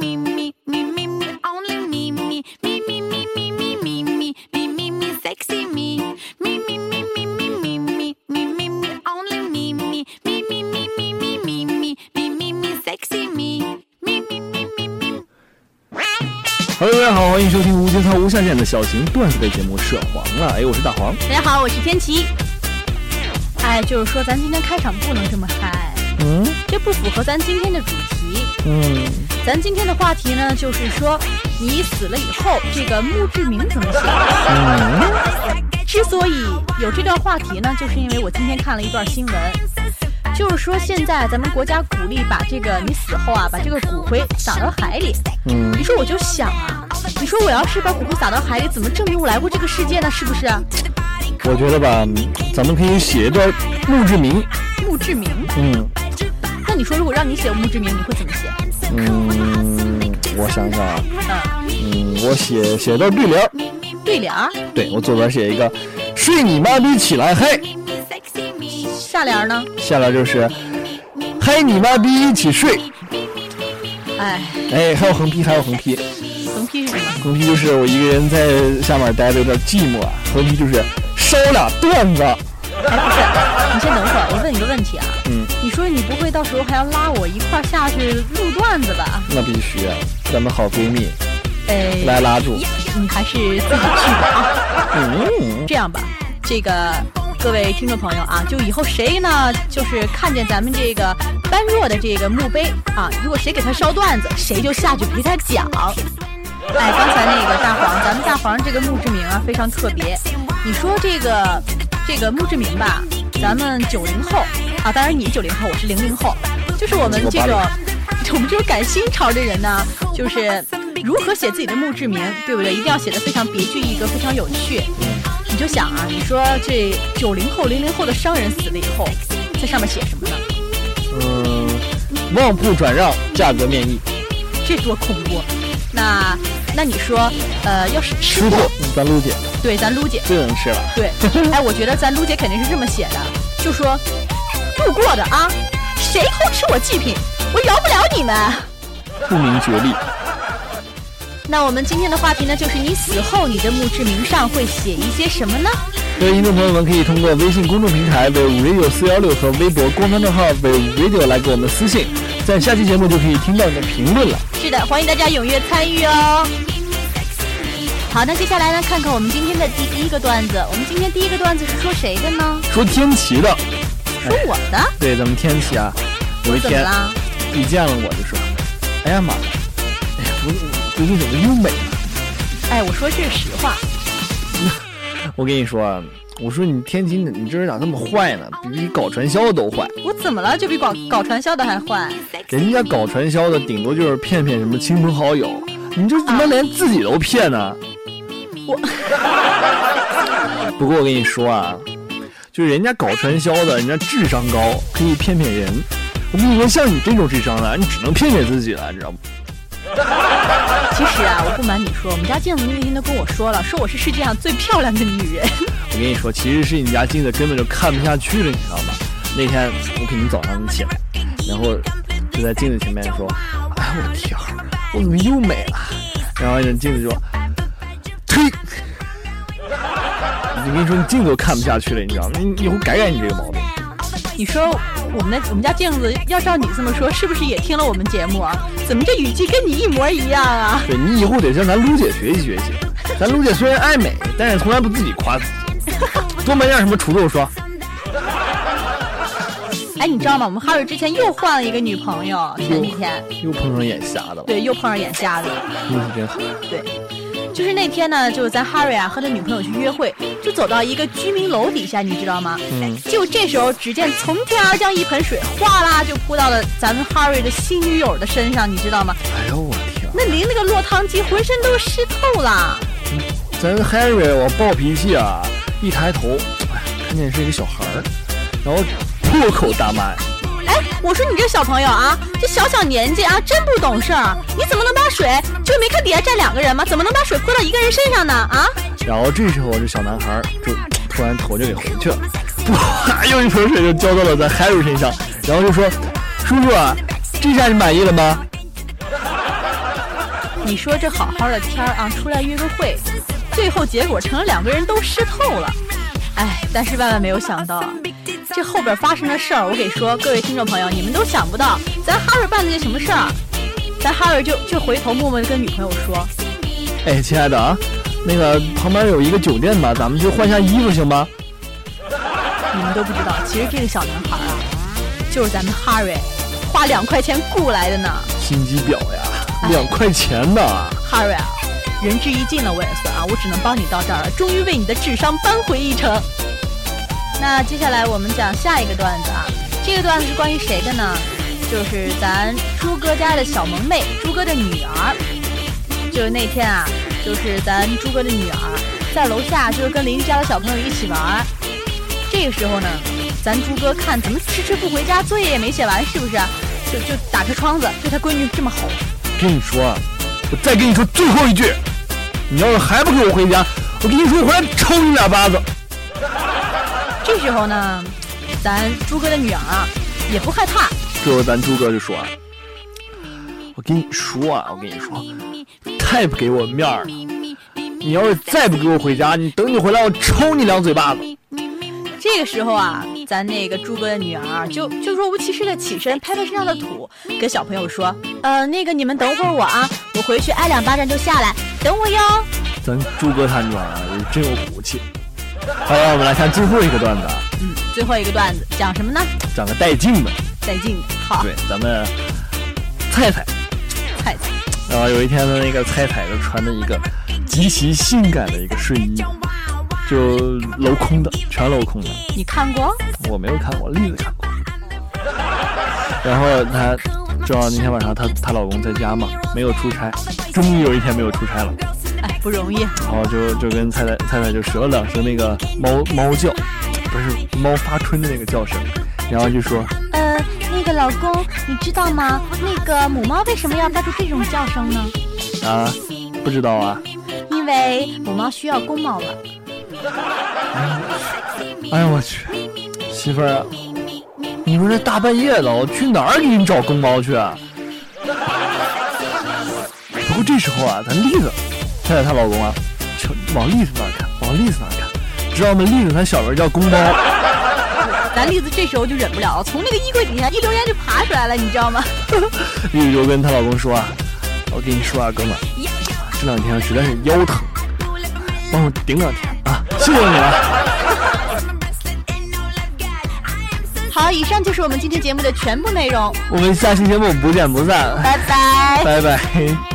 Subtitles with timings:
[0.00, 4.34] me, me, me, me, me, only me, me, me, me, me, me, me, me, me,
[4.52, 6.16] me, me, me, sexy me.
[6.40, 10.62] Me, me, me, me, me, me, me, me, me, me, only me, me, me, me,
[10.62, 13.60] me, me, me, me, me, me, me, me, sexy me.
[14.00, 15.22] Me, me, me, me, me.
[16.78, 20.50] Hello，大家好，欢迎收听无节操无下限的小型段子类节目《涉黄了》。
[20.54, 21.14] 哎，我是大黄。
[21.28, 22.26] 大家好，我是天琪。
[23.62, 28.44] 哎，就是说咱今天开场不能这么嗨，嗯这不符合咱今天的主题。
[28.66, 31.20] 嗯，咱今天的话题呢，就是说
[31.60, 33.98] 你死了以后，这个墓志铭怎么写？
[35.86, 36.46] 之所以
[36.80, 39.34] 有这段话题呢，就是因为我今天看了一段新闻，
[40.34, 45.14] 就是说现在咱们国家鼓励把这个你死后啊，把这个骨灰撒到海里。
[45.44, 46.88] 嗯你说我就想啊，
[47.20, 50.10] 你说我要是把骨灰撒到海里，怎么证明我来过这个世界呢？
[50.10, 50.46] 是不是？
[51.44, 52.06] 我觉得吧，
[52.54, 53.52] 咱们可以写一段
[53.86, 54.42] 墓志铭。
[54.86, 55.28] 墓志铭。
[55.58, 55.86] 嗯
[56.66, 58.50] 那你说，如果让你写墓志铭，你会怎么写？
[58.96, 61.02] 嗯，我想想啊，
[61.68, 63.50] 嗯，嗯，我写写段对联儿。
[64.04, 64.50] 对联儿。
[64.74, 65.70] 对我左边写一个
[66.14, 67.58] “睡你妈逼起来嗨
[68.98, 70.48] 下联呢？”，下联就是
[71.40, 72.78] “嗨你妈逼一起睡
[74.18, 74.40] 哎，”。
[74.72, 75.96] 哎，还有横批，还有横批。
[76.54, 77.02] 横批是什么？
[77.22, 80.12] 横批就是我一个人在下面待着有点寂寞啊。
[80.32, 80.82] 横批就是
[81.16, 82.22] 烧俩段子。
[82.88, 85.04] 哎，不是，你先等会儿，我问你个问题啊。
[85.26, 89.22] 嗯，你说你不会到时候还要拉我一块儿下去录段子吧？
[89.30, 89.94] 那必须啊，
[90.32, 91.08] 咱们好闺蜜
[91.68, 92.56] 哎，来拉住。
[92.96, 94.88] 你还是自己去吧啊。
[94.94, 96.00] 嗯，这样吧，
[96.42, 96.92] 这个
[97.40, 101.14] 各位听众朋友啊，就以后谁呢，就是看见咱们这个
[101.50, 105.68] 般若的这个墓碑啊，如果谁给他烧段子，谁就下去陪他讲。
[106.76, 110.18] 哎，刚才那个大黄，咱们大黄这个墓志铭啊非常特别。
[110.64, 111.62] 你说这个
[112.06, 113.02] 这个墓志铭吧，
[113.40, 114.38] 咱们九零后
[114.84, 116.36] 啊，当然你九零后，我是零零后，
[116.78, 117.58] 就是我们这种
[118.32, 119.82] 我们这种赶新潮的人呢，
[120.14, 120.62] 就是
[121.02, 122.72] 如何写自己的墓志铭，对不对？
[122.72, 124.82] 一定要写的非常别具一格，非常有趣。
[125.48, 129.08] 你就想啊，你说这九零后、零零后的商人死了以后，
[129.60, 130.36] 在上面写什么呢？
[131.20, 131.66] 嗯，
[132.34, 133.98] 旺铺转让，价格面议，
[134.66, 135.40] 这多恐怖！
[135.92, 136.36] 那
[136.74, 137.30] 那你说，
[137.64, 139.32] 呃，要是吃货咱撸姐
[139.62, 140.76] 对，咱撸姐，最能吃了。
[140.94, 141.10] 对，
[141.50, 143.18] 哎，我觉得咱撸姐肯定是这么写的，
[143.62, 143.98] 就说
[144.84, 145.48] 路过的啊，
[145.96, 147.14] 谁偷吃我祭品，
[147.54, 148.36] 我饶不了你们。
[149.28, 149.94] 不明觉厉，
[151.48, 155.70] 那我们今天的话题呢，就是你死后，你的墓志铭上会写一些什么呢？
[156.20, 162.06] 各位听众朋友们，可以通过微信公众平台为 radio 四幺六和微博官方账号为 radio 来给我们私信，
[162.46, 164.38] 在下期节目就可以听到你的评论了。
[164.60, 166.46] 是的，欢迎大家踊跃参与哦。
[168.14, 170.64] 好，那接下来呢，看看我们今天的第一个段子。
[170.70, 172.60] 我们今天第一个段子是说谁的呢？
[172.72, 173.48] 说天琪的，
[174.22, 174.78] 说我的。
[175.00, 175.92] 对，咱们天琪啊，
[176.44, 177.10] 有一天怎么啦？
[177.52, 178.38] 一见了我就说，
[179.04, 179.40] 哎呀妈呀，
[180.16, 180.58] 哎呀，不是，
[180.96, 181.76] 最近怎么又美了？
[182.70, 183.74] 哎，我说这是实话。
[185.34, 186.00] 我跟你说啊，
[186.40, 188.48] 我说你天琪，你你这人咋那么坏呢？
[188.62, 189.88] 比比搞传销的都坏。
[190.04, 190.56] 我怎么了？
[190.56, 192.08] 就比搞搞传销的还坏？
[192.48, 195.60] 人家搞传销的顶多就是骗骗什么亲朋好友，
[195.96, 197.74] 你这怎么连自己都骗呢？
[198.66, 198.76] 我
[200.78, 201.74] 不过我跟你说啊，
[202.52, 205.72] 就是人家搞传销的，人家智商高，可以骗骗人。
[206.32, 209.18] 我跟你说，像你这种智商的，你只能骗骗自己了，你知道吗？
[210.96, 215.46] 其实啊，我不瞒你说，我们家镜子那天都跟我说了，说我是世界上最漂亮的女人。
[215.92, 218.94] 我跟你说，其实是你家镜子根本就看不下去了，你知道吗？
[219.36, 219.70] 那天
[220.00, 220.90] 我肯定早上起来，
[221.48, 221.76] 然后
[222.30, 223.26] 就在镜子前面说
[223.76, 224.36] ：“哎，我的天，
[224.94, 225.76] 我怎么又美了？”
[226.40, 227.12] 然后呢镜子说
[230.66, 232.38] ：“我跟你说，你镜子都看不下去了，你知道吗？
[232.38, 233.60] 你以后改改你这个毛病。
[234.36, 234.68] 你说
[235.12, 238.56] 我们的我们家镜子要照你这么说，是不是也听了我们节目啊？
[238.88, 240.82] 怎么这语气跟你一模一样啊？
[240.86, 242.64] 对你以后得向咱卢姐学习学习。
[243.20, 245.50] 咱卢姐虽然爱美，但是从来不自己夸自己，
[246.46, 247.46] 多买点什么除皱霜。
[250.00, 250.46] 哎，你知道吗？
[250.46, 255.54] 我们哈瑞之前又换了一个女朋友，前几天又碰上眼瞎的了，对又碰上眼瞎的了。
[255.90, 256.38] 运气真好。
[256.68, 256.82] 对，
[257.54, 260.12] 就是那天呢，就是咱哈瑞啊和他女朋友去约会，
[260.42, 262.58] 就走到一个居民楼底下，你知道吗？
[262.72, 269.14] 嗯，就这时候，只见从天而降一盆水，哗啦就泼到了咱们哈瑞的新女友的身上，你知道吗？
[269.22, 270.10] 哎呦我天！
[270.12, 272.76] 那淋了个落汤鸡，浑身都湿透了。
[273.62, 275.40] 咱 Harry 我暴脾气啊，
[275.80, 276.36] 一抬头，
[276.74, 278.02] 哎，看见是一个小孩儿，
[278.64, 278.82] 然后
[279.22, 280.12] 破口大骂。
[281.04, 284.34] 哎，我说你这小朋友啊，这小小年纪啊，真不懂事儿。
[284.56, 285.28] 你怎么能把水
[285.62, 286.82] 就没看底下站两个人吗？
[286.84, 288.32] 怎么能把水泼到一个人身上呢？
[288.32, 288.66] 啊！
[289.06, 290.72] 然后这时候这小男孩就
[291.08, 292.16] 突然头就给回去了，
[292.70, 295.12] 哇，又一盆水就浇到了咱 Harry 身上，
[295.46, 295.88] 然后就说
[296.46, 296.96] ：“叔叔啊，
[297.40, 298.38] 这下你满意了吗？”
[300.64, 302.96] 你说这好好的天儿啊，出来约个会，
[303.52, 305.70] 最后结果成了两个人都湿透了。
[306.36, 307.84] 哎，但是万万没有想到，
[308.52, 313.28] 这后边发生的事儿，我给说，各位听众朋友，你们都想不到，咱哈瑞办了些什么事儿，
[314.00, 316.26] 咱哈瑞就就回头默默的跟女朋友说，
[317.06, 317.76] 哎，亲爱的啊，
[318.26, 321.26] 那个旁边有一个酒店吧，咱们去换下衣服行吗？
[322.76, 324.58] 你们都不知道，其实这个小男孩啊，
[325.32, 326.16] 就是咱们哈瑞
[326.72, 328.08] 花两块钱雇来的呢。
[328.40, 329.22] 心机婊呀，
[329.70, 330.60] 两块钱呢。
[331.08, 331.44] 哈瑞啊，
[332.02, 336.20] 仁至义尽了，我也算啊，我只能帮你到这儿了，终于为你的智商扳回一城。
[337.40, 339.44] 那接下来我们讲下一个段子啊，
[339.84, 341.16] 这个段子是关于谁的呢？
[341.70, 345.16] 就是咱朱哥家的小萌妹，朱哥的女儿。
[346.12, 346.86] 就是那天啊，
[347.24, 348.56] 就是咱朱哥的女儿
[349.14, 351.44] 在楼下，就是跟邻居家的小朋友一起玩。
[352.30, 352.88] 这个时候呢，
[353.42, 356.32] 咱朱哥看怎么迟迟不回家，作业也没写完，是不是？
[356.92, 358.88] 就就打开窗子对他闺女这么吼。
[359.40, 359.98] 跟你说啊，
[360.52, 361.72] 我再跟你说最后一句，
[362.48, 363.66] 你要是还不给我回家，
[364.02, 365.60] 我跟你说我回来抽你俩巴子。
[367.24, 368.04] 这时候呢，
[368.62, 369.88] 咱朱哥的女儿啊
[370.32, 370.88] 也不害怕，
[371.24, 372.26] 这时候咱朱哥就说啊，
[373.74, 375.24] 我跟你说啊，我跟你说，
[375.98, 377.10] 太不给我面儿了。
[377.98, 381.20] 你要是再不给我回家，你等你回来，我抽你两嘴巴子。
[382.20, 387.08] 这个时候啊，咱那个朱哥的女儿就就若无其事的起身，拍拍身上的土，
[387.40, 392.18] 跟小朋友说：“呃，那个你们等会儿我啊，我回去挨两巴掌就下来，等我哟。
[392.84, 394.00] 咱朱哥他女儿啊，
[394.30, 395.00] 真有骨气。
[395.66, 399.20] 好了，我们来看最后一个段子啊，”嗯，最后一个段子讲什么呢？
[399.54, 400.30] 讲个带劲的。
[400.66, 401.02] 带劲的。
[401.28, 402.04] 好，对，咱们
[403.10, 403.44] 菜菜，
[404.18, 404.50] 菜菜，
[404.90, 406.98] 然后有一天呢，那个菜菜就穿着一个
[407.46, 409.22] 极其性感的一个睡衣，
[410.08, 412.08] 就镂空的，全镂空的。
[412.34, 412.94] 你看过？
[413.28, 414.48] 我没有看过，栗子看过。
[416.24, 416.96] 然后她
[417.46, 420.10] 正好那天晚上她她老公在家嘛，没有出差，
[420.52, 422.03] 终于有一天没有出差了，哎，
[422.44, 422.76] 不容易。
[422.82, 426.50] 然后就就跟菜菜菜菜就学了两声那个猫猫叫，
[427.10, 428.78] 不是猫发春的那个叫声，
[429.30, 429.82] 然后就说
[430.12, 430.36] 呃，
[430.70, 431.32] 那个老公，
[431.66, 432.42] 你知道吗？
[432.62, 435.00] 那个母猫为什么要发出这种叫声呢？
[435.66, 435.90] 啊，
[436.44, 437.00] 不知道啊，
[437.50, 439.26] 因为母猫需要公猫了。
[441.90, 442.46] 哎呀我去，
[443.10, 443.64] 媳妇儿啊，
[444.64, 447.56] 你说这大半夜的，我去哪儿给你找公猫去啊？
[450.28, 451.50] 不过这时候啊，咱栗子，
[452.04, 452.72] 菜菜她老公啊，
[453.54, 455.08] 往栗子那看，往栗子那看，
[455.54, 455.82] 知道吗？
[455.84, 456.98] 栗子她小名叫公猫。
[458.36, 462.04] 咱栗子这时候就忍不了，从那个衣柜底下一溜烟就爬出来了，你知道吗？
[462.92, 464.04] 栗子就跟她老公说啊，
[464.72, 465.58] 我跟你说啊，哥们儿，
[466.40, 467.62] 这两天实在是腰疼，
[468.72, 470.52] 帮我顶两天啊，谢谢你了。
[474.12, 479.04] 好，以上就是我们今天节目的全部内容，我们下期节目不见不散，拜拜。
[479.04, 479.93] 拜拜。